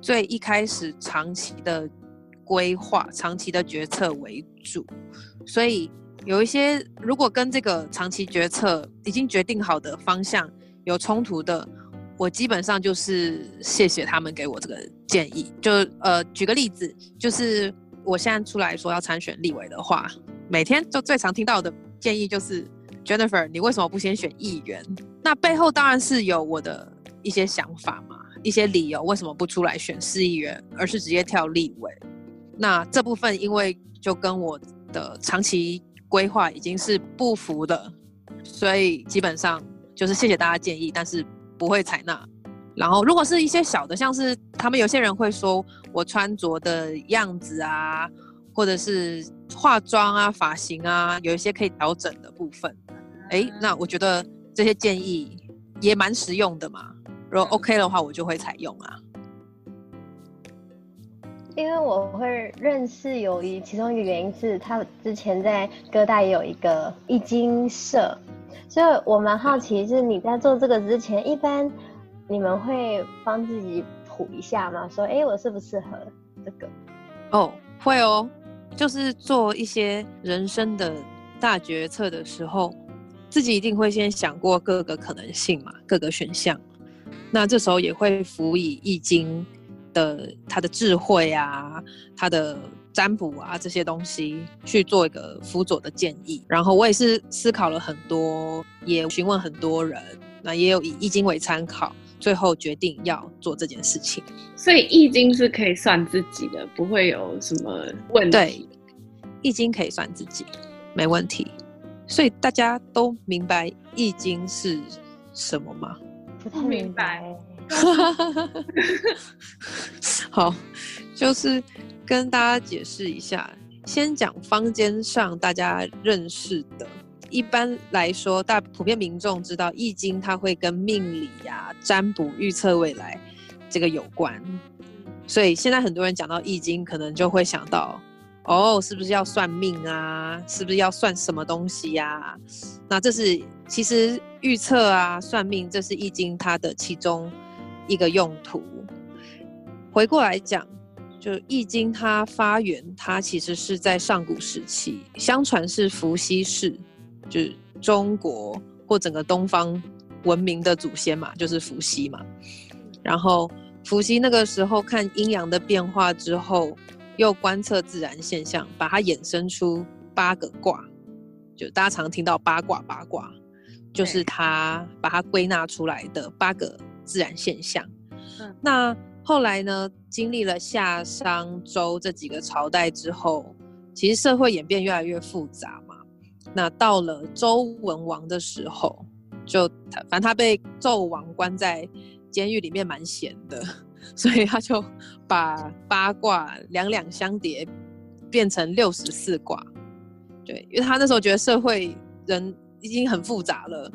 [0.00, 1.90] 最一开始长期的
[2.44, 4.86] 规划、长期的决策为主，
[5.44, 5.90] 所以。
[6.24, 10.48] 有一些如果跟这个长期决策已经决定好的方向
[10.84, 11.66] 有冲突的，
[12.16, 14.78] 我基本上就是谢谢他们给我这个
[15.08, 15.52] 建议。
[15.60, 15.70] 就
[16.00, 17.74] 呃举个例子，就是
[18.04, 20.08] 我现在出来说要参选立委的话，
[20.48, 22.66] 每天就最常听到的建议就是
[23.04, 24.84] Jennifer，你为什么不先选议员？
[25.22, 26.92] 那背后当然是有我的
[27.22, 31.90] 一些想法嘛，一些理由为什么不出来选市议员，而是直接跳立委。
[32.56, 34.58] 那这部分因为就跟我
[34.92, 35.82] 的长期
[36.12, 37.90] 规划已经是不符的，
[38.44, 39.58] 所以基本上
[39.94, 41.24] 就是谢谢大家建议，但是
[41.56, 42.22] 不会采纳。
[42.76, 48.06] 然后如果是一些小的，像是他们有些人会说我穿着的样子啊，
[48.54, 52.76] 或者是化妆啊、发型啊，有一些可以调整的部分，
[53.30, 54.22] 哎，那我觉得
[54.54, 55.38] 这些建议
[55.80, 56.92] 也蛮实用的嘛。
[57.30, 58.98] 如果 OK 的话，我就会采用啊。
[61.54, 68.16] 因为我会认识有一其中一个原因是他之前在哥大也有一个易经社，
[68.68, 71.70] 所以我蛮好奇，是你在做这个之前，一般
[72.26, 74.88] 你们会帮自己卜一下吗？
[74.88, 75.98] 说，哎，我适不适合
[76.42, 76.66] 这个？
[77.32, 78.26] 哦，会哦，
[78.74, 80.94] 就是做一些人生的
[81.38, 82.74] 大决策的时候，
[83.28, 86.58] 自己一定会先想过各个可能性嘛，各个选项，
[87.30, 89.44] 那这时候也会辅以易经。
[89.92, 91.82] 的他的智慧啊，
[92.16, 92.58] 他的
[92.92, 96.42] 占卜啊，这些东西去做一个辅佐的建议。
[96.48, 100.02] 然后我也是思考了很多，也询问很多人，
[100.42, 104.22] 那也有以易经为参考，最后决定要做这件事情。
[104.56, 108.30] 所以易经是可以算自己的，不会有什么问题。
[108.30, 108.68] 对，
[109.42, 110.44] 易经可以算自己，
[110.94, 111.50] 没问题。
[112.06, 114.78] 所以大家都明白易经是
[115.32, 115.96] 什么吗？
[116.42, 117.34] 不太明白。
[120.30, 120.54] 好，
[121.14, 121.62] 就是
[122.06, 123.50] 跟大家解释一下，
[123.86, 126.86] 先讲坊间上大家认识的。
[127.30, 133.18] 一般来说，大普遍民众知道《易经》，它会跟命理呀、占卜、预测未来
[133.70, 134.42] 这个有关。
[135.26, 137.98] 所以现在很多人讲到《易经》，可能就会想到，
[138.44, 140.42] 哦，是不是要算命啊？
[140.46, 142.36] 是不是要算什么东西呀、
[142.88, 147.32] 那这是其实预测啊、算命，这是《易经》它的其中。
[147.88, 148.62] 一个用途，
[149.90, 150.66] 回过来讲，
[151.18, 156.74] 就《易经》它发源，它其实是在上古时期，相传是伏羲氏，
[157.28, 159.80] 就是中国或整个东方
[160.24, 162.20] 文明的祖先嘛，就是伏羲嘛。
[163.02, 163.50] 然后
[163.84, 166.76] 伏羲那个时候看阴阳的变化之后，
[167.16, 169.84] 又观测自然现象，把它衍生出
[170.14, 170.84] 八个卦，
[171.56, 173.30] 就大家常听到八卦八卦，
[173.92, 176.78] 就是他把它归纳出来的八个。
[177.04, 177.84] 自然现象，
[178.40, 179.90] 嗯，那后来呢？
[180.08, 183.56] 经历了夏、商、周这几个朝代之后，
[183.94, 185.96] 其实社会演变越来越复杂嘛。
[186.52, 189.06] 那到了周文王的时候，
[189.46, 191.88] 就他反正他被纣王关在
[192.30, 193.62] 监狱里面蛮闲的，
[194.14, 194.84] 所以他就
[195.26, 197.66] 把八卦两两相叠，
[198.30, 199.64] 变成六十四卦。
[200.44, 203.90] 对，因为他那时候觉得社会人已经很复杂了，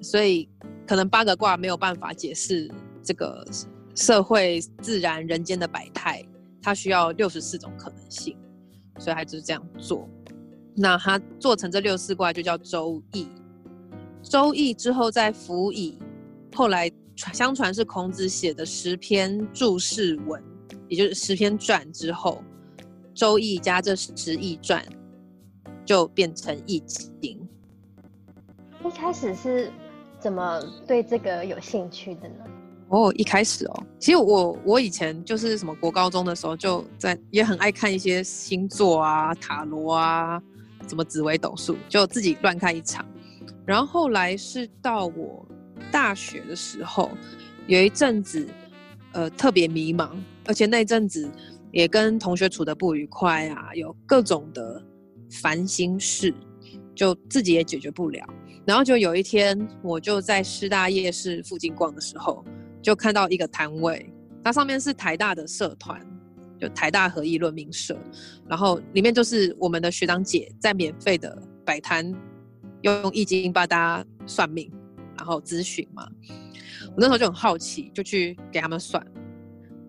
[0.00, 0.48] 所以
[0.90, 2.68] 可能八个卦没有办法解释
[3.00, 3.46] 这个
[3.94, 6.20] 社会、自然、人间的百态，
[6.60, 8.36] 它需要六十四种可能性，
[8.98, 10.08] 所以他就是这样做。
[10.74, 13.22] 那他做成这六四卦就叫《周易》。
[14.20, 15.96] 《周易》之后再辅以
[16.56, 20.42] 后来相传是孔子写的十篇注释文，
[20.88, 22.42] 也就是十篇传之后，
[23.14, 24.84] 《周易》加这十易传
[25.84, 27.08] 就变成《易经》。
[28.88, 29.70] 一开始是
[30.20, 32.44] 怎么对这个有兴趣的呢？
[32.88, 40.42] 哦，一开始哦，其实我我以前就是什么国高中的时候就在也很爱看一些星座啊、塔罗啊、
[40.88, 43.06] 什么紫微斗数，就自己乱看一场。
[43.64, 45.46] 然后后来是到我
[45.92, 47.10] 大学的时候，
[47.68, 48.44] 有一阵子，
[49.12, 50.10] 呃，特别迷茫，
[50.46, 51.30] 而且那阵子
[51.70, 54.82] 也跟同学处得不愉快啊，有各种的
[55.30, 56.34] 烦心事，
[56.92, 58.26] 就自己也解决不了。
[58.66, 62.44] 然后就有一天，我就在师大夜市附近逛的时候，
[62.82, 64.12] 就看到一个摊位，
[64.44, 66.00] 它上面是台大的社团，
[66.58, 67.98] 就台大合议论命社，
[68.48, 72.14] 然后里面就是我们的学长姐在免费的摆摊。
[72.82, 74.72] 用易经帮大家算命，
[75.14, 76.08] 然后咨询嘛。
[76.86, 79.06] 我那时候就很好奇，就去给他们算。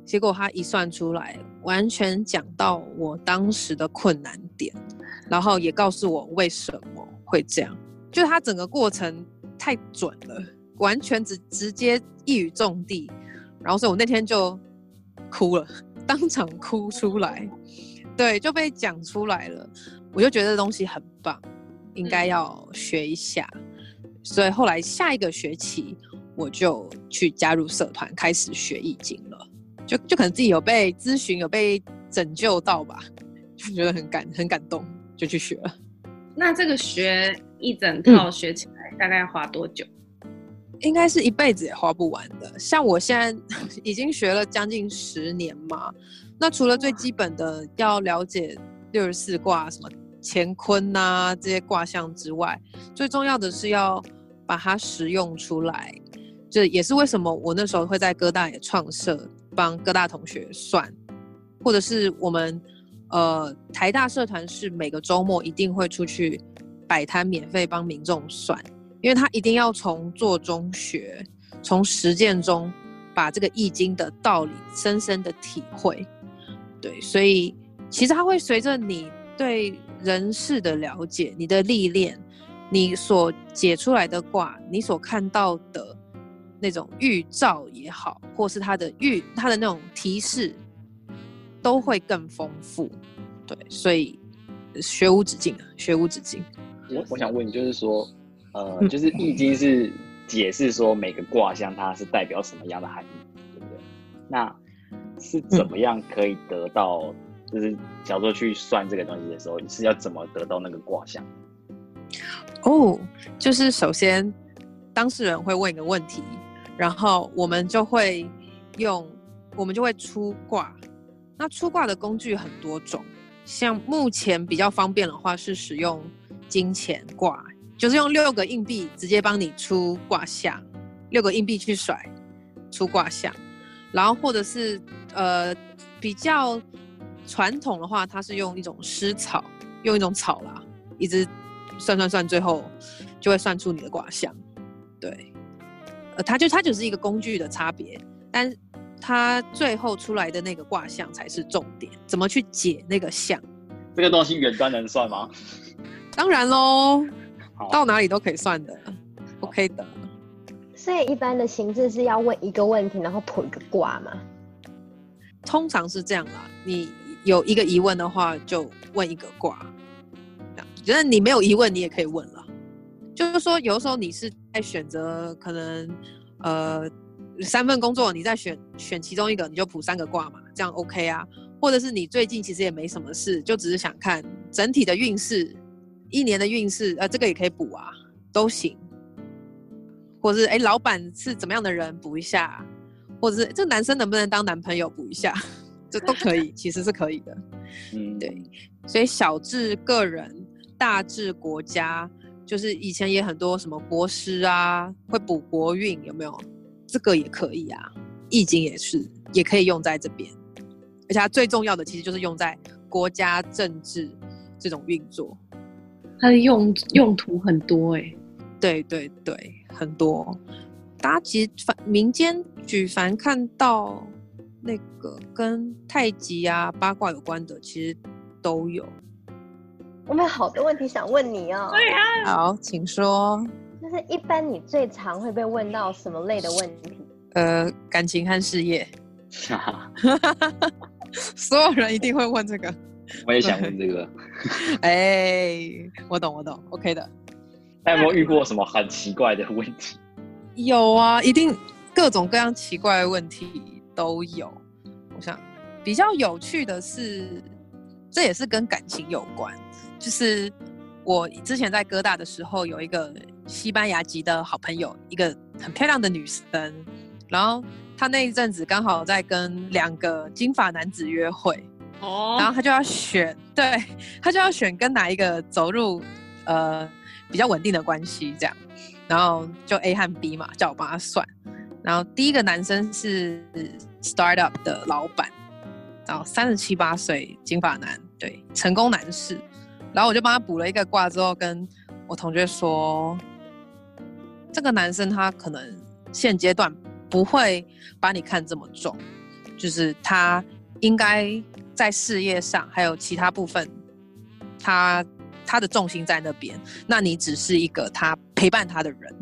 [0.03, 4.75] 结果他一算出来，完全讲到我当时的困难点，
[5.29, 7.77] 然后也告诉我为什么会这样。
[8.11, 9.25] 就他整个过程
[9.57, 10.43] 太准了，
[10.77, 13.09] 完全直直接一语中的。
[13.61, 14.59] 然后所以我那天就
[15.29, 15.67] 哭了，
[16.05, 17.49] 当场哭出来。
[18.17, 19.69] 对，就被讲出来了。
[20.13, 21.41] 我就觉得这东西很棒。
[21.93, 23.45] 应该要学一下，
[24.23, 25.97] 所以后来下一个学期
[26.37, 29.47] 我就去加入社团，开始学易经了。
[29.85, 33.03] 就就可能自己有被咨询，有被拯救到吧，
[33.57, 34.85] 就觉得很感很感动，
[35.17, 35.75] 就去学了。
[36.33, 39.85] 那这个学一整套学起来大概要花多久？
[40.25, 40.31] 嗯，
[40.79, 42.59] 应该是一辈子也花不完的。
[42.59, 43.41] 像我现在
[43.83, 45.93] 已经学了将近十年嘛，
[46.39, 48.57] 那除了最基本的要了解
[48.91, 49.89] 六十四卦什么。
[50.23, 52.55] 乾坤呐、啊，这些卦象之外，
[52.93, 53.99] 最重要的是要
[54.45, 55.91] 把它实用出来。
[56.47, 60.87] 这也是为什么我那时候会在哥大也创设，帮哥大同学算，
[61.63, 62.61] 或者是我们
[63.09, 66.39] 呃台大社团是每个周末一定会出去
[66.91, 68.61] 摆摊，免费帮民众算，
[68.99, 71.25] 因为他一定要从做中学，
[71.63, 72.69] 从实践中
[73.13, 76.05] 把这个易经的道理深深的体会。
[76.81, 77.55] 对，所以
[77.89, 79.73] 其实它会随着你对。
[80.03, 82.19] 人事的了解，你的历练，
[82.71, 85.95] 你所解出来的卦，你所看到的
[86.59, 90.55] 那种预兆也好，或是它的预，它的那种提示，
[91.61, 92.89] 都会更丰富。
[93.45, 94.19] 对，所以
[94.81, 96.43] 学无止境啊，学无止境。
[96.93, 98.07] 我我想问你，就是说，
[98.53, 99.91] 呃，就是易经是
[100.27, 103.07] 解释说每个卦象它是代表什么样的含义，
[103.53, 103.77] 对不对？
[104.27, 104.55] 那
[105.19, 106.99] 是怎么样可以得到？
[106.99, 107.15] 嗯
[107.51, 111.21] 就是假如说去算这个东西的时候，你是要怎么得到那个卦象？
[112.63, 112.97] 哦，
[113.37, 114.33] 就是首先
[114.93, 116.23] 当事人会问一个问题，
[116.77, 118.25] 然后我们就会
[118.77, 119.05] 用，
[119.57, 120.73] 我们就会出卦。
[121.37, 123.03] 那出卦的工具很多种，
[123.43, 126.01] 像目前比较方便的话是使用
[126.51, 127.43] 金钱卦，
[127.79, 130.61] 就是用六个硬币直接帮你出卦象，
[131.09, 131.97] 六个硬币去甩
[132.69, 133.33] 出卦象，
[133.91, 134.79] 然后或者是
[135.15, 135.55] 呃
[135.99, 136.61] 比较。
[137.27, 139.45] 传统的话，它是用一种湿草，
[139.83, 140.61] 用一种草啦，
[140.97, 141.25] 一直
[141.77, 142.63] 算算算，最后
[143.21, 144.35] 就会算出你的卦象。
[144.99, 145.31] 对，
[146.17, 147.97] 呃，它就它就是一个工具的差别，
[148.31, 148.51] 但
[148.99, 151.91] 它最后出来的那个卦象才是重点。
[152.07, 153.39] 怎么去解那个象？
[153.95, 155.29] 这个东西远端能算吗？
[156.15, 157.05] 当然喽，
[157.71, 158.77] 到哪里都可以算的
[159.39, 159.85] ，OK 的。
[160.75, 164.11] 所以一般的形式是要问一个问题，然后卜一个卦嘛？
[165.45, 166.89] 通常是这样啦，你。
[167.23, 169.63] 有一个疑问的话，就问一个卦。
[170.83, 172.43] 觉得你没有疑问，你也可以问了。
[173.13, 175.87] 就是说，有的时候你是在选择，可能
[176.39, 176.89] 呃
[177.41, 181.23] 三份工作，你在选选其中一个，你就卜三个卦嘛，这样 OK 啊。
[181.61, 185.55] 或者是你最近其实也没什么事，就只是想看整体的运势，
[186.11, 187.89] 一年的运势，呃，这个也可以补啊，
[188.31, 188.77] 都行。
[190.21, 192.63] 或者是哎，老板是怎么样的人，补一下。
[193.19, 195.33] 或者是这个男生能不能当男朋友，补一下。
[195.89, 197.37] 这都可以， 其实是可以的。
[197.93, 198.41] 嗯，对，
[198.87, 200.33] 所以小至个人，
[200.77, 202.09] 大至国家，
[202.45, 206.35] 就是以前也很多什么国师啊，会补国运，有没有？
[206.87, 207.91] 这个也可以啊，
[208.29, 210.29] 易经也是，也可以用在这边。
[211.09, 212.57] 而且它最重要的，其实就是用在
[212.89, 214.09] 国家政治
[214.57, 215.37] 这种运作。
[216.21, 218.17] 它的用用途很多哎、欸，
[218.59, 219.35] 对对对，
[219.73, 220.37] 很多。
[220.99, 224.05] 大家其实凡民间举凡看到
[224.61, 227.97] 那个跟太极啊、八卦有关的，其实
[228.39, 228.87] 都有。
[230.05, 231.69] 我们有好多问题想问你哦。
[231.71, 231.97] 对呀。
[232.25, 233.43] 好，请说。
[233.81, 236.95] 就是一般你最常会被问到什么类的问题？
[237.33, 238.87] 呃，感情和事业。
[241.11, 242.71] 所有人一定会问这个。
[243.27, 244.07] 我也想问这个。
[244.81, 247.09] 哎、欸，我懂，我懂，OK 的。
[247.83, 249.97] 那有没有遇过什么很奇怪的问题？
[250.55, 251.55] 有啊，一定
[251.95, 254.51] 各种各样奇怪的问题都有。
[255.15, 255.39] 我想
[255.83, 257.41] 比较有趣的是，
[258.09, 259.57] 这也是跟感情有关。
[259.97, 260.51] 就是
[261.03, 263.13] 我之前在哥大的时候，有一个
[263.47, 266.73] 西班牙籍的好朋友，一个很漂亮的女生。
[267.27, 267.63] 然后
[267.97, 271.63] 她那一阵子刚好在跟两个金发男子约会，
[272.01, 273.83] 哦，然后他就要选，对，
[274.21, 276.01] 他就要选跟哪一个走入
[276.45, 276.89] 呃
[277.29, 278.55] 比较稳定的关系这样。
[279.07, 281.27] 然后就 A 和 B 嘛，叫我帮他算。
[281.83, 283.43] 然后第一个男生是
[284.01, 285.29] startup 的老板，
[286.07, 289.37] 然后三十七八岁，金发男，对，成功男士。
[289.91, 291.67] 然后我就帮他补了一个卦之后，跟
[292.07, 293.17] 我同学说，
[294.53, 295.61] 这个男生他可能
[296.13, 296.73] 现阶段
[297.09, 297.67] 不会
[297.99, 298.97] 把你看这么重，
[299.57, 300.41] 就是他
[300.79, 301.25] 应该
[301.81, 303.67] 在事业上还有其他部分，
[304.59, 305.03] 他。
[305.43, 306.57] 他的重心在那边，
[306.87, 309.15] 那你只是一个他陪伴他的人，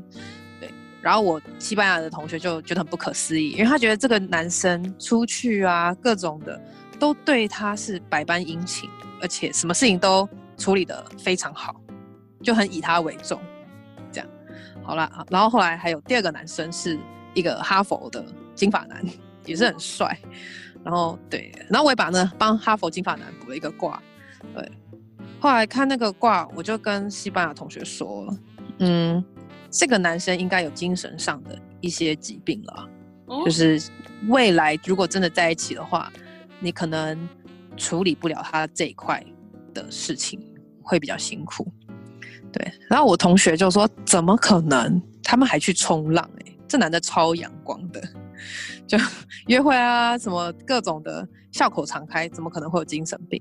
[0.60, 0.70] 对。
[1.02, 6.62] 然后我西班牙的同学就觉得很不可思议，因为他觉得这个男生出去啊，各种的
[7.00, 8.88] 都对他是百般殷勤，
[9.22, 11.82] 而且什么事情都处理得非常好，
[12.44, 13.42] 就很以他为重。
[14.12, 14.30] 这样，
[14.84, 17.00] 好了啊，然后后来还有第二个男生是
[17.34, 19.04] 一个哈佛的金发男，
[19.46, 20.16] 也是很帅。
[20.84, 24.02] 然后对，然后我也把呢帮哈佛金发男补了一个卦，
[24.54, 24.72] 对。
[25.40, 28.28] 后来看那个卦，我就跟西班牙同学说，
[28.80, 29.24] 嗯，
[29.72, 32.90] 这个男生应该有精神上的一些疾病了，
[33.28, 33.82] 哦、就是
[34.28, 36.12] 未来如果真的在一起的话，
[36.60, 37.18] 你可能
[37.78, 39.24] 处理不了他这一块
[39.74, 40.42] 的事情，
[40.82, 41.66] 会比较辛苦。
[42.52, 45.02] 对，然后我同学就说，怎么可能？
[45.24, 48.02] 他们还去冲浪、欸，哎，这男的超阳光的，
[48.90, 48.98] 就
[49.46, 53.40] 约会啊，什么各种的笑口常开，怎么可能会有精神病？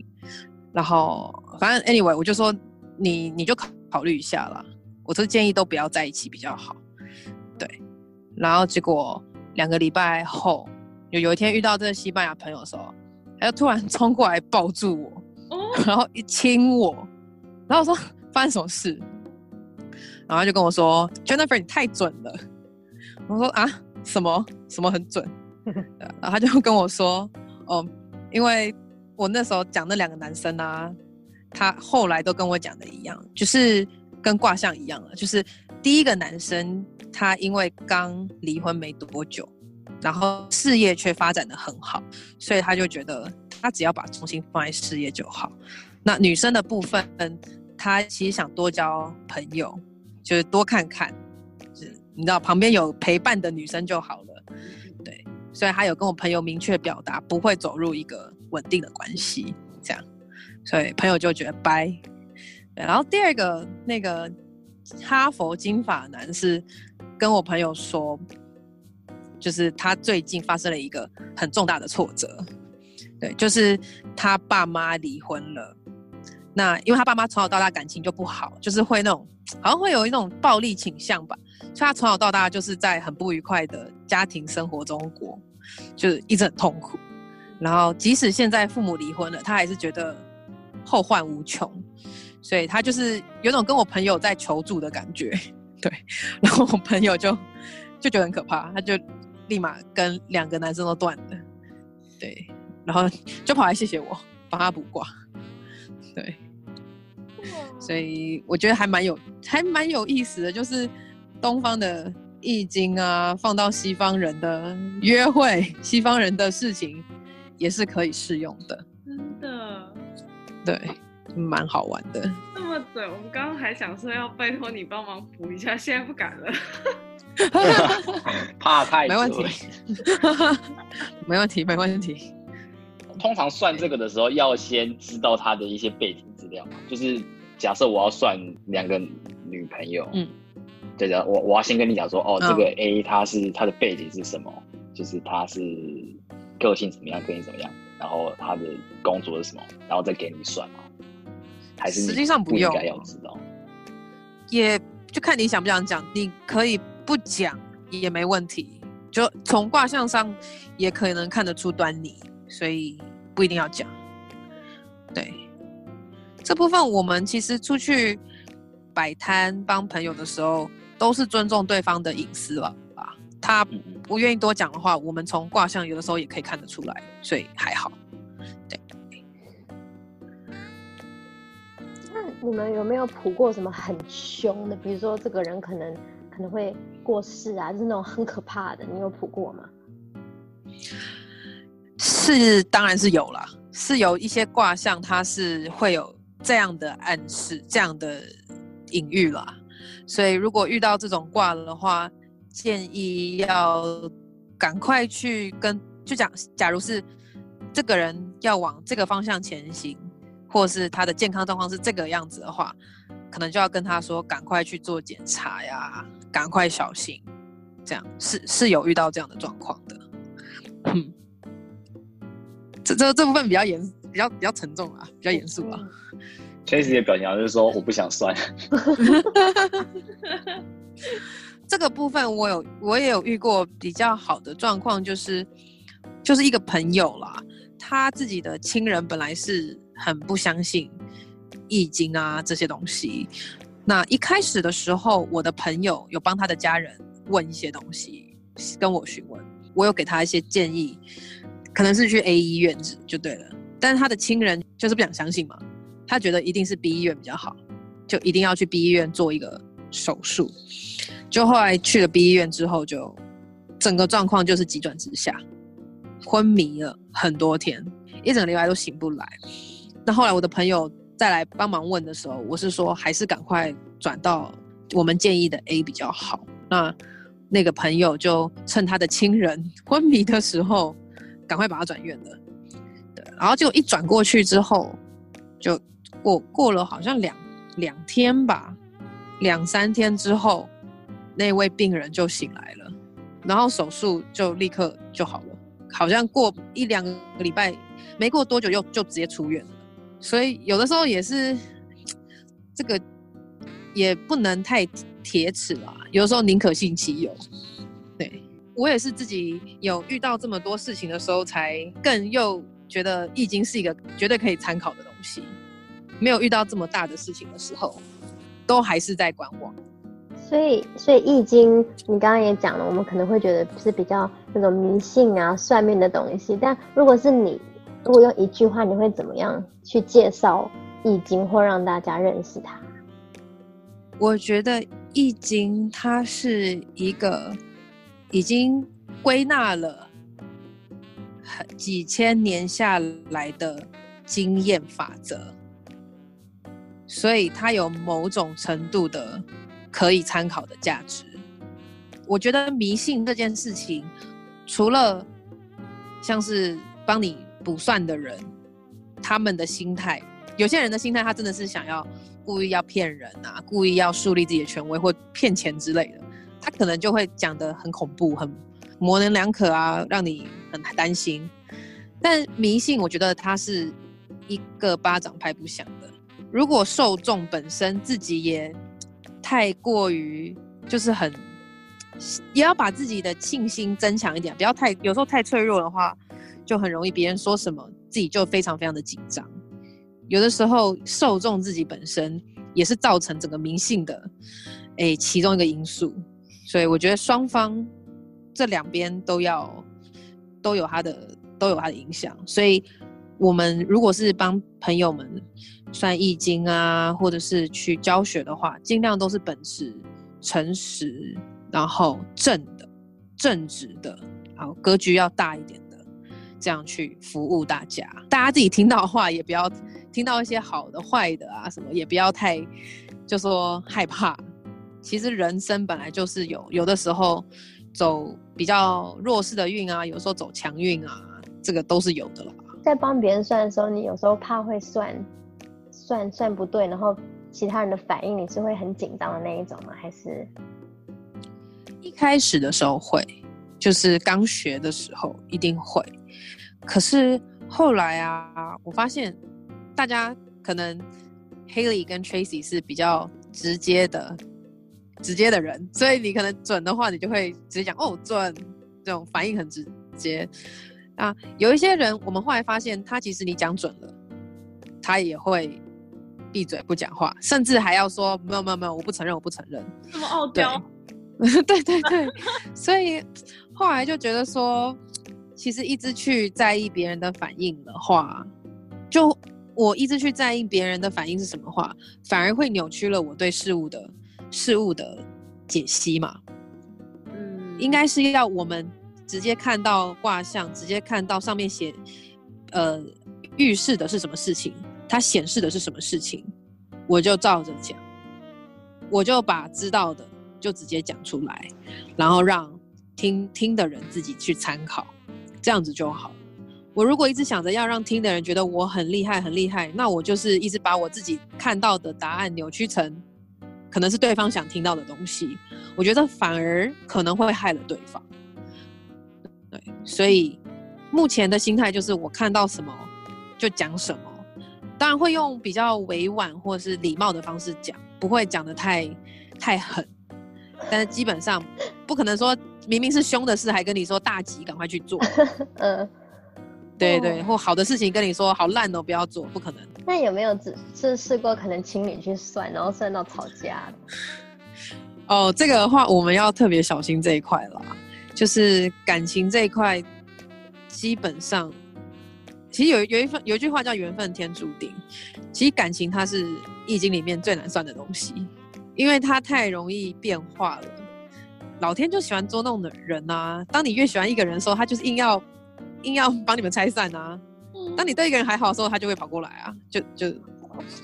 [0.74, 2.54] 然后，反正 anyway，我就说
[2.98, 4.62] 你你就考考虑一下啦。
[5.04, 6.76] 我这建议都不要在一起比较好。
[7.58, 7.66] 对，
[8.36, 9.20] 然后结果
[9.54, 10.68] 两个礼拜后，
[11.08, 12.94] 有有一天遇到这个西班牙朋友的时候，
[13.40, 15.22] 他就突然冲过来抱住我，
[15.86, 16.94] 然后一亲我，
[17.66, 18.92] 然后我说发生什么事？
[20.28, 22.38] 然后他就跟我说，Jennifer，你太准了。
[23.26, 23.66] 我说啊，
[24.08, 25.28] 什么什么很准？
[26.20, 27.30] 然后他就跟我说，
[27.66, 27.86] 哦，
[28.32, 28.74] 因为。
[29.18, 30.94] 我那时候讲那两个男生啊，
[31.50, 33.84] 他后来都跟我讲的一样，就是
[34.22, 35.14] 跟卦象一样了。
[35.16, 35.44] 就是
[35.82, 39.48] 第一个男生，他因为刚离婚没多久，
[40.00, 42.00] 然后事业却发展的很好，
[42.38, 43.28] 所以他就觉得
[43.60, 45.50] 他只要把重心放在事业就好。
[46.04, 47.36] 那女生的部分，
[47.76, 49.76] 她其实想多交朋友，
[50.22, 51.27] 就是多看看，就是
[52.18, 54.44] 你知道旁边有陪伴的女生就好了。
[55.02, 58.30] 对，所以他有跟我朋友明确表达，不会走入一个。
[58.50, 60.02] 稳定的关系，这样，
[60.64, 61.86] 所以朋友就觉得掰。
[62.74, 64.32] 对，然后第二个那个
[65.02, 66.64] 哈佛金发男是
[67.18, 68.18] 跟我朋友说，
[69.38, 72.42] 就是他最近发生了一个很重大的挫折，
[73.20, 73.78] 对，就是
[74.16, 75.76] 他爸妈离婚了。
[76.58, 79.24] 那因为他爸妈从小到大感情就不好，就是会那种
[79.62, 85.40] 好像会有一种暴力倾向吧，所以他从小到大就是在很不愉快的家庭生活中过，
[85.94, 86.98] 就是一直很痛苦。
[87.60, 90.16] 然后，即使现在父母离婚了，他还是觉得
[90.84, 91.70] 后患无穷，
[92.42, 95.30] 所以他就是有种跟我朋友在求助的感觉，
[95.80, 95.92] 对。
[96.42, 97.38] 然后我朋友就
[98.00, 98.98] 就觉得很可怕，他就
[99.46, 101.36] 立马跟两个男生都断了，
[102.18, 102.48] 对。
[102.84, 103.08] 然后
[103.44, 104.18] 就跑来谢谢我
[104.50, 105.06] 帮他卜卦，
[106.14, 106.34] 对。
[107.80, 110.88] 所以我觉得还蛮有还蛮有意思的，就是
[111.40, 117.04] 东方的易经啊，放到西方人的约会、 西方人的事情。
[117.58, 119.92] 也是可以适用的，真的，
[120.64, 120.80] 对，
[121.34, 122.32] 蛮好玩的。
[122.54, 126.52] 那么准，我们刚刚还想说要拜托你帮忙补一下，现在不敢了，
[128.60, 129.44] 怕太没问题，
[131.26, 132.32] 没问题，没问题。
[133.18, 136.72] 通常算这个的时候，要先知道他的一些背景资料嘛。
[136.88, 137.20] 就是
[137.58, 138.98] 假设我要算两个
[139.50, 140.26] 女朋友，嗯，
[140.96, 144.52] 对的，我我要先跟你讲说，哦，嗯、这个 A 他是他的背景是什么？
[144.94, 145.60] 就是他是
[146.58, 148.62] 个性怎么样，个性怎么样，然后他的
[149.02, 150.80] 工作是什么，然后再给你算吗？
[151.78, 153.38] 还是实际上不用，应该要知道，
[154.50, 157.58] 也就看你想不想讲，你可以不讲
[157.90, 160.34] 也没问题，就从卦象上
[160.76, 162.16] 也可能看得出端倪，
[162.48, 162.98] 所以
[163.34, 163.88] 不一定要讲。
[165.14, 165.32] 对，
[166.48, 168.18] 这部分我们其实出去
[168.94, 173.14] 摆摊帮朋友的时候，都是尊重对方的隐私了吧？
[173.38, 173.66] 他
[174.02, 177.92] 不愿意多讲的话，我们从卦象有的时候也可以看得出来，所以还好。
[178.66, 178.80] 对。
[182.14, 184.76] 那你们有没有卜过什么很凶的？
[184.76, 185.94] 比如说这个人可能
[186.30, 189.64] 可能会过世啊，就是那种很可怕的，你有卜过吗？
[191.98, 198.22] 是，当然是有了，是有一些卦象，它是会有这样的暗示，这样的
[198.90, 199.56] 隐喻啦。
[200.06, 202.10] 所以，如果遇到这种卦的话，
[202.50, 204.10] 建议要
[204.56, 207.02] 赶快去跟，就讲，假如是
[207.72, 209.96] 这个人要往这个方向前行，
[210.48, 212.74] 或是他的健康状况是这个样子的话，
[213.30, 217.22] 可能就要跟他说，赶快去做检查呀，赶快小心。
[217.84, 220.00] 这样是是有遇到这样的状况的。
[220.92, 221.12] 嗯，
[222.84, 223.80] 这这这部分比较严，
[224.12, 225.80] 比较比较沉重啊，比较严肃啊。
[226.66, 228.34] Chase 的表情就是说我不想算。
[231.66, 235.46] 这个部分我有我也有遇过比较好的状况，就是
[236.22, 237.42] 就是一个朋友啦，
[237.78, 240.90] 他自己的亲人本来是很不相信
[241.68, 243.28] 易经啊这些东西。
[243.84, 248.36] 那一开始的时候，我的朋友有帮他的家人问一些东西，
[248.78, 249.42] 跟我询问，
[249.74, 250.98] 我有给他一些建议，
[251.74, 253.46] 可能是去 A 医院就对了。
[253.80, 255.58] 但是他的亲人就是不想相信嘛。
[256.06, 257.54] 他觉得一定是 B 医院比较好，
[258.06, 259.60] 就一定要去 B 医院做一个
[259.90, 260.50] 手术。
[261.28, 263.14] 就后来去了 B 医院之后，就
[263.78, 265.38] 整个状况就是急转直下，
[266.24, 267.84] 昏迷了很多天，
[268.24, 269.28] 一整个礼拜都醒不来。
[270.06, 274.50] 那后来我的朋友再来帮忙问的时候，我是说还是赶快转到
[274.94, 276.40] 我们建议的 A 比较好。
[276.70, 276.94] 那
[277.50, 280.96] 那个朋友就趁他的亲人昏迷的时候，
[281.46, 282.38] 赶快把他转院了。
[283.38, 284.94] 然后就一转过去之后，
[285.60, 285.80] 就。
[286.20, 287.36] 过过了好像两
[287.76, 288.74] 两天吧，
[289.40, 290.68] 两三天之后，
[291.36, 292.92] 那位病人就醒来了，
[293.44, 295.56] 然后手术就立刻就好了，
[295.92, 297.72] 好像过一两个礼拜，
[298.18, 299.70] 没过多久又就直接出院了。
[300.18, 301.56] 所以有的时候也是
[302.74, 303.00] 这个
[303.94, 304.84] 也不能太
[305.22, 307.32] 铁齿啦，有的时候宁可信其有。
[308.18, 308.42] 对，
[308.74, 315.42] 我也是自己有遇到这么多事情的时候，才更又觉得易经是一个绝对可以参考的东西。
[316.18, 317.94] 没有遇到这么大的事情的时候，
[318.66, 319.72] 都还是在观望。
[320.48, 326.56] 所以，所以易经，你刚刚也讲了，我们可能会觉得是比较那种迷信啊、算命的东西。
[326.60, 327.60] 但如果是你，
[328.02, 330.70] 如果用一句话，你会怎么样去介绍
[331.04, 332.80] 易经，或让大家认识它？
[334.18, 337.54] 我觉得易经它是一个
[338.30, 338.84] 已经
[339.22, 340.07] 归纳了很
[341.76, 343.82] 几千年下来的
[344.24, 345.54] 经验法则。
[347.06, 349.42] 所以它有某种程度的
[349.90, 351.24] 可以参考的价值。
[352.26, 354.04] 我觉得迷信这件事情，
[354.66, 355.26] 除了
[356.20, 358.38] 像是帮你卜算的人，
[359.22, 360.22] 他们的心态，
[360.58, 362.06] 有些人的心态，他真的是想要
[362.44, 366.20] 故意要骗人啊，故意要树立自己的权威或骗钱之类的，
[366.60, 368.54] 他可能就会讲得很恐怖、很
[368.98, 371.48] 模棱两可啊，让你很担心。
[372.20, 373.92] 但迷信，我觉得它是
[374.48, 376.10] 一个巴掌拍不响的。
[376.50, 378.74] 如果受众本身自己也
[379.42, 380.56] 太过于
[380.88, 381.32] 就是很，
[382.52, 386.16] 也要把自己的信心增强一点，不要太有时候太脆弱的话，
[386.64, 389.48] 就很容易别人说什么自己就非常非常的紧张。
[390.28, 392.42] 有的时候受众自己本身
[392.74, 394.30] 也是造成整个迷信的
[394.96, 396.12] 诶、其中一个因素，
[396.66, 397.86] 所以我觉得双方
[398.52, 399.84] 这两边都要
[400.62, 402.82] 都有他的都有他的影响，所以
[403.38, 405.42] 我们如果是帮朋友们。
[405.90, 409.96] 算易经啊，或者是去教学的话，尽量都是本持
[410.38, 411.34] 诚实，
[411.70, 412.86] 然后正的、
[413.38, 414.14] 正直的，
[414.54, 415.96] 然后格局要大一点的，
[416.60, 418.06] 这样去服务大家。
[418.28, 419.66] 大家自己听到的话，也不要
[420.12, 422.62] 听到一些好的、坏的啊，什么也不要太
[423.26, 424.36] 就说害怕。
[425.00, 427.42] 其实人生本来就是有，有的时候
[427.98, 431.20] 走比较弱势的运啊，有时候走强运啊，
[431.60, 432.52] 这个都是有的了。
[432.80, 435.12] 在帮别人算的时候，你有时候怕会算。
[435.90, 437.14] 算算不对，然后
[437.50, 439.92] 其他人的反应，你是会很紧张的那一种吗？
[439.94, 440.48] 还是
[442.00, 443.22] 一开始的时候会，
[443.78, 446.02] 就是刚学的时候一定会。
[446.86, 449.36] 可是后来啊，我发现
[449.94, 450.98] 大家可能
[451.68, 454.34] Haley 跟 Tracy 是比较直接的、
[455.22, 458.54] 直接的人，所以你可能准的话，你就会直接讲哦准，
[459.04, 460.48] 这种反应很直接。
[461.16, 464.14] 啊，有一些人，我们后来发现，他其实你讲准了，
[465.02, 465.80] 他也会
[466.52, 469.84] 闭嘴不讲话，甚至还要说没有没有没有，我不承认，我不承认。
[470.12, 470.80] 这么傲娇？
[471.66, 472.26] 对对对，
[472.74, 473.22] 所以
[473.72, 474.96] 后来就觉得说，
[475.54, 478.44] 其实一直去在意别人的反应的话，
[479.10, 479.36] 就
[479.74, 484.08] 我一直去在意别人的反应是什么话，反而会扭曲了我对事物的
[484.50, 485.18] 事物的
[485.66, 486.38] 解析嘛。
[487.32, 488.90] 嗯，应该是要我们。
[489.26, 491.94] 直接看到卦象，直接看到上面写，
[492.70, 492.98] 呃，
[493.58, 494.72] 预示的是什么事情，
[495.06, 496.42] 它显示的是什么事情，
[497.06, 497.94] 我就照着讲，
[499.10, 500.26] 我就把知道的
[500.58, 501.68] 就直接讲出来，
[502.16, 502.72] 然后让
[503.16, 505.06] 听听的人自己去参考，
[505.60, 506.30] 这样子就好。
[506.94, 513.14] 我如果一直想着要让听的人觉得我很厉害很厉害，那我就是一直把我自己看到的答案扭曲成
[513.90, 515.56] 可能是对方想听到的东西，
[515.96, 518.22] 我觉得反而可能会害了对方。
[519.70, 520.58] 对，所以
[521.10, 522.92] 目前的心态就是我看到什么
[523.56, 524.20] 就讲什么，
[524.98, 529.08] 当然会用比较委婉或是礼貌的方式讲，不会讲得太
[529.58, 530.06] 太狠。
[530.90, 531.62] 但是基本上
[532.06, 535.20] 不可能说明明是凶的事，还跟你说大吉，赶快去做。
[535.76, 536.08] 嗯，
[536.98, 539.80] 对对，或好的事情跟你说好烂哦，不要做，不可能。
[540.04, 543.92] 那有没有只是试过可能请你去算，然后算到吵架？
[545.26, 547.80] 哦，这个的话我们要特别小心这一块啦。
[548.34, 550.02] 就是感情这一块，
[550.86, 551.72] 基本上，
[552.70, 554.94] 其实有有一份有一句话叫“缘分天注定”。
[555.52, 556.46] 其实感情它是
[556.86, 558.32] 易经里面最难算的东西，
[558.94, 560.82] 因为它太容易变化了。
[561.80, 563.64] 老天就喜欢捉弄的人啊！
[563.70, 565.40] 当你越喜欢一个人的时候，他就是硬要
[566.02, 567.38] 硬要帮你们拆散啊。
[567.96, 569.74] 当你对一个人还好的时候，他就会跑过来啊。
[569.90, 570.34] 就就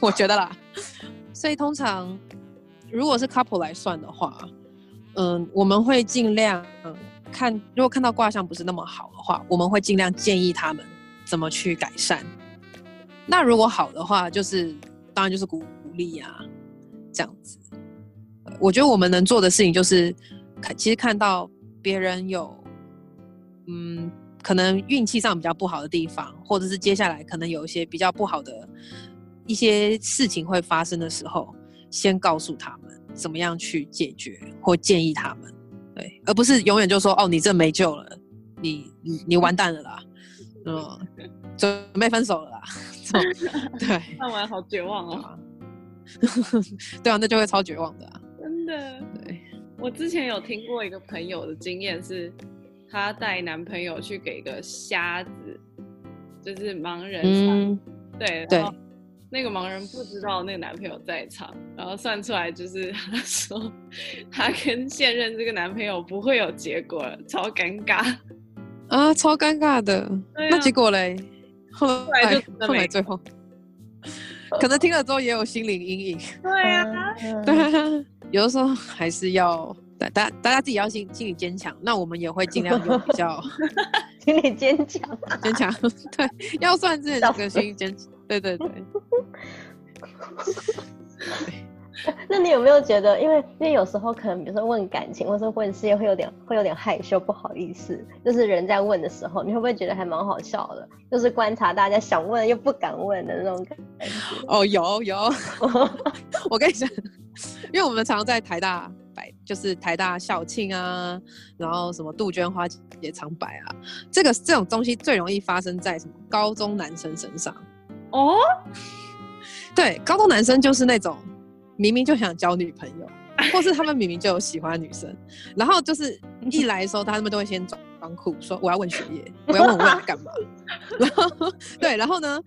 [0.00, 0.50] 我觉得啦，
[1.32, 2.18] 所以通常
[2.90, 4.36] 如果是 couple 来算的话，
[5.14, 6.64] 嗯，我们会尽量。
[7.32, 10.84] 看，如果看到卦象不是那么好的话，我们会尽量建议他们
[11.24, 12.24] 怎么去改善。
[13.26, 14.72] 那如果好的话，就是
[15.12, 16.32] 当然就是鼓鼓励呀，
[17.12, 17.58] 这样子。
[18.60, 20.14] 我觉得我们能做的事情就是，
[20.62, 21.50] 看其实看到
[21.82, 22.56] 别人有，
[23.66, 24.08] 嗯，
[24.44, 28.68] 可能运气上比较不好的地方，或者是接下来可能有一些比较不好的
[29.46, 31.54] 一些事情会发生的时候，
[31.90, 35.50] 先告诉他们怎么样去解决，或建议他们。
[35.94, 38.18] 对，而不是永远就说哦，你这没救了，
[38.60, 40.02] 你你你完蛋了啦，
[40.66, 42.62] 嗯，准备分手了啦，
[43.80, 45.38] 对，看完好绝望啊，
[47.02, 49.00] 对啊，那就会超绝望的啊，真的。
[49.24, 49.40] 对，
[49.78, 52.32] 我之前有听过一个朋友的经验是，
[52.94, 55.60] 她带男朋友去给个瞎子，
[56.40, 57.80] 就是盲人，嗯，
[58.16, 58.64] 对对。
[59.30, 63.72] 那个盲人不知道那个男朋友在场，然后算出来就是 她说
[64.30, 68.14] 她跟现任这个男朋友不会有结果了，超尴尬
[68.86, 70.02] 啊，超尴尬的。
[70.02, 71.16] 啊、那结果嘞？
[71.72, 73.18] 后来就后来最后，
[74.60, 76.18] 可能听了之后也有心灵阴影。
[76.40, 79.76] 对啊， 对啊，有的时候还是要
[80.10, 81.76] 大大大家自己要心心理坚强。
[81.80, 83.40] 那我们也会尽量用比较
[84.24, 85.72] 心理坚强， 坚强。
[86.16, 86.28] 对，
[86.60, 88.08] 要算自己这个心理坚强。
[88.26, 88.70] 对对对，
[92.28, 100.88] 那你有没有觉得，因为因为有时候可能比如说问感情，或者问事业，会有点会有点害羞，不好意思，就是人在问的时候，你会不会觉得还蛮好笑的？
[101.10, 104.06] 就是观察大家想问又不敢问的那种感觉。
[104.48, 105.16] 哦，有有，
[106.50, 106.88] 我跟你讲，
[107.72, 111.20] 因为我们常常在台大摆，就是台大校庆啊，
[111.56, 112.66] 然后什么杜鹃花
[113.00, 113.76] 也常摆啊，
[114.10, 117.54] 这个这种东西最容易发生在什么高中男生身上。
[118.10, 118.36] 哦，
[119.74, 121.16] 对，高中男生就是那种
[121.76, 123.08] 明明就想交女朋友，
[123.52, 125.16] 或是他们明明就有喜欢女生，
[125.56, 130.30] 然后就是一来的时候，他们都会先装装酷，说我要问学业，我要问我未来干嘛。
[130.98, 132.40] 然后对，然后呢，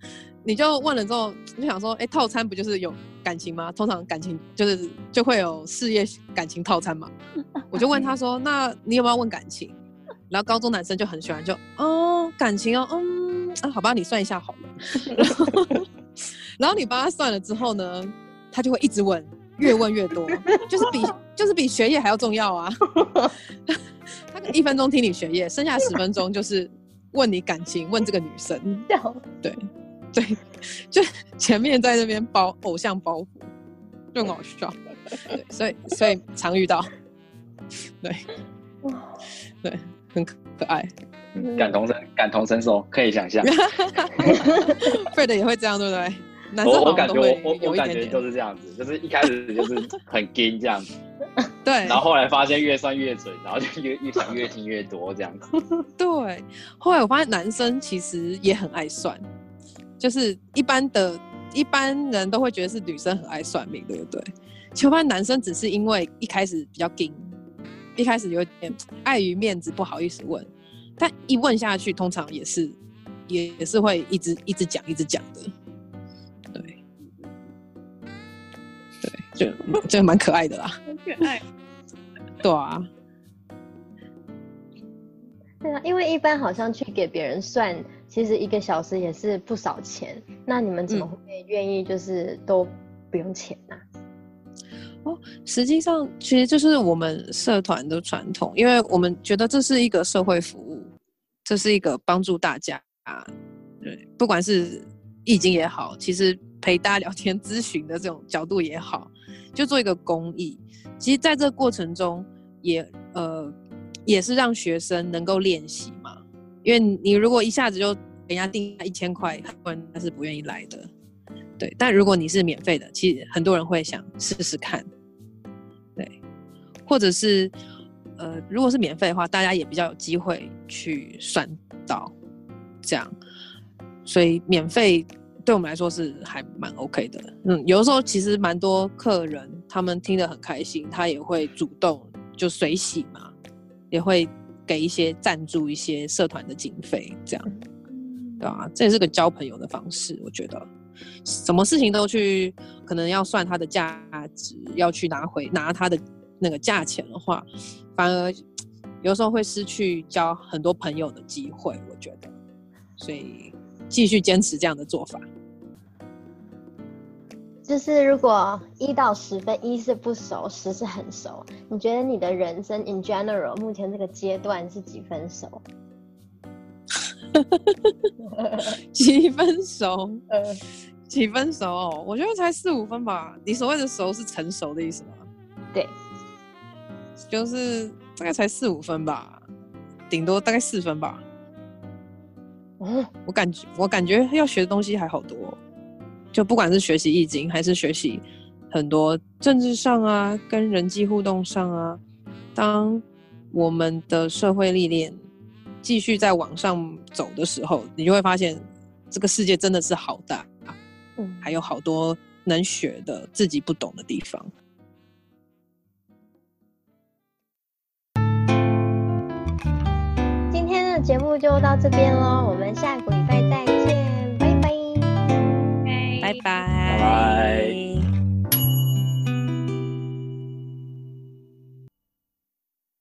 [0.48, 2.90] 你就问了之后，你就想说，哎，套餐不就是有
[3.22, 3.70] 感情吗？
[3.70, 7.10] 通常感情就是就会有事业感情套餐嘛。
[7.68, 9.70] 我就问他说，那你有没有问感情？
[10.30, 15.14] 然后高中男生就很喜欢就，就哦感情哦，嗯啊，好吧，你算一下好了。
[15.18, 15.46] 然后，
[16.60, 18.02] 然后你帮他算了之后呢，
[18.50, 19.22] 他就会一直问，
[19.58, 20.26] 越问越多，
[20.66, 21.04] 就是比
[21.36, 22.72] 就是比学业还要重要啊。
[24.32, 26.70] 他一分钟听你学业，剩下十分钟就是
[27.12, 28.58] 问你感情，问这个女生。
[29.42, 29.54] 对
[30.18, 30.36] 对，
[30.90, 31.02] 就
[31.36, 33.26] 前面在那边包偶像包袱，
[34.14, 34.72] 就很好笑。
[35.28, 36.84] 对，所以所以常遇到。
[38.02, 38.14] 对，
[38.82, 38.92] 哇，
[39.62, 39.78] 对，
[40.12, 40.34] 很可
[40.66, 40.86] 爱，
[41.56, 43.44] 感同身感同身受，可以想象。
[45.14, 46.64] Fred 也会这样，对不对？
[46.64, 50.94] 我我感觉我我我感觉就是这样子，就是一开始就是很 gay 这样子，
[51.62, 55.50] 对，然后后来发现越算越准，然后就越越想越听越多这样子。
[55.98, 56.42] 对，
[56.78, 59.20] 后来我发现男生其实也很爱算，
[59.98, 61.18] 就是一般的
[61.52, 64.22] 一般人都会觉得是女生很爱算命，对不对？
[64.72, 67.10] 其实发现男生只是因为一开始比较 gay，
[67.96, 68.72] 一开始有点
[69.04, 70.46] 碍于面子不好意思问，
[70.96, 72.70] 但一问下去，通常也是
[73.26, 75.40] 也也是会一直一直讲一直讲的。
[79.34, 79.46] 就
[79.82, 81.40] 就蛮可爱的啦，很可爱。
[82.42, 82.84] 对啊，
[85.60, 87.76] 对啊，因为一般好像去给别人算，
[88.08, 90.20] 其实一个小时也是不少钱。
[90.46, 92.66] 那你们怎么会愿意就是都
[93.10, 93.76] 不用钱呢？
[93.76, 93.82] 啊？
[95.04, 100.82] 哦，实际上其实就是我们社团的传统，因为我们觉得这是一个社会服务，
[101.44, 103.24] 这是一个帮助大家啊。
[103.80, 104.82] 对，不管是
[105.24, 109.10] 易经也好，其实陪大家聊天咨询的这种角度也好。
[109.54, 110.56] 就做一个公益，
[110.98, 112.24] 其实在这个过程中
[112.60, 113.52] 也呃
[114.04, 115.97] 也是让学生能够练习嘛，
[116.62, 117.94] 因为你如果一下子就
[118.26, 120.88] 给人家定一千块，很多人他是不愿意来的，
[121.58, 121.74] 对。
[121.78, 124.84] 但如果你是免费的，其实很多人会想试试看，
[125.96, 126.20] 对。
[126.86, 127.50] 或者是
[128.16, 131.48] 呃如果是免费的话，大家也比较有机会去算
[131.86, 132.12] 到
[132.82, 133.12] 这样，
[134.04, 135.06] 所以免费。
[135.44, 143.32] 对我们来说是还蛮 OK 的，嗯，有的时候其实蛮多客人他们听得很开心，他也会主动就随喜嘛，
[143.88, 144.28] 也会
[144.68, 147.44] 给一些赞助一些社团的经费，这样，
[148.38, 148.70] 对吧？
[148.74, 150.68] 这也是个交朋友的方式，我觉得，
[151.24, 152.54] 什么事情都去
[152.84, 153.98] 可能要算它的价
[154.36, 155.98] 值，要去拿回拿它的
[156.38, 157.42] 那个价钱的话，
[157.96, 158.32] 反而
[159.02, 162.28] 有时候会失去交很多朋友的机会，我觉得，
[162.96, 163.52] 所以
[163.88, 165.18] 继续坚持这样的做法。
[167.68, 175.60] 就是如果一到十分，一是不熟，十是很熟，你觉得你的人生 in general 目前这个阶段是几分熟？
[178.90, 180.10] 几分熟？
[180.28, 180.42] 呃，
[181.06, 182.04] 几分熟哦？
[182.06, 183.36] 我觉得才四五分吧。
[183.44, 185.10] 你所谓的熟是成熟的意思吗？
[185.74, 185.86] 对，
[187.28, 189.42] 就是大概才四五分吧，
[190.08, 191.22] 顶多大概四分吧。
[192.78, 195.36] 哦，我感觉我感觉要学的东西还好多。
[196.32, 198.20] 就不管是学习易经，还是学习
[198.70, 201.98] 很多政治上啊，跟人际互动上啊，
[202.54, 203.00] 当
[203.52, 205.12] 我们的社会历练
[205.80, 208.58] 继续在往上走的时候，你就会发现
[209.10, 210.44] 这个世界真的是好大，
[211.16, 214.44] 嗯，还有好多能学的自己不懂的地方。
[220.52, 223.67] 今天的节目就到这边喽，我们下个礼拜再见。
[226.42, 227.87] 拜拜。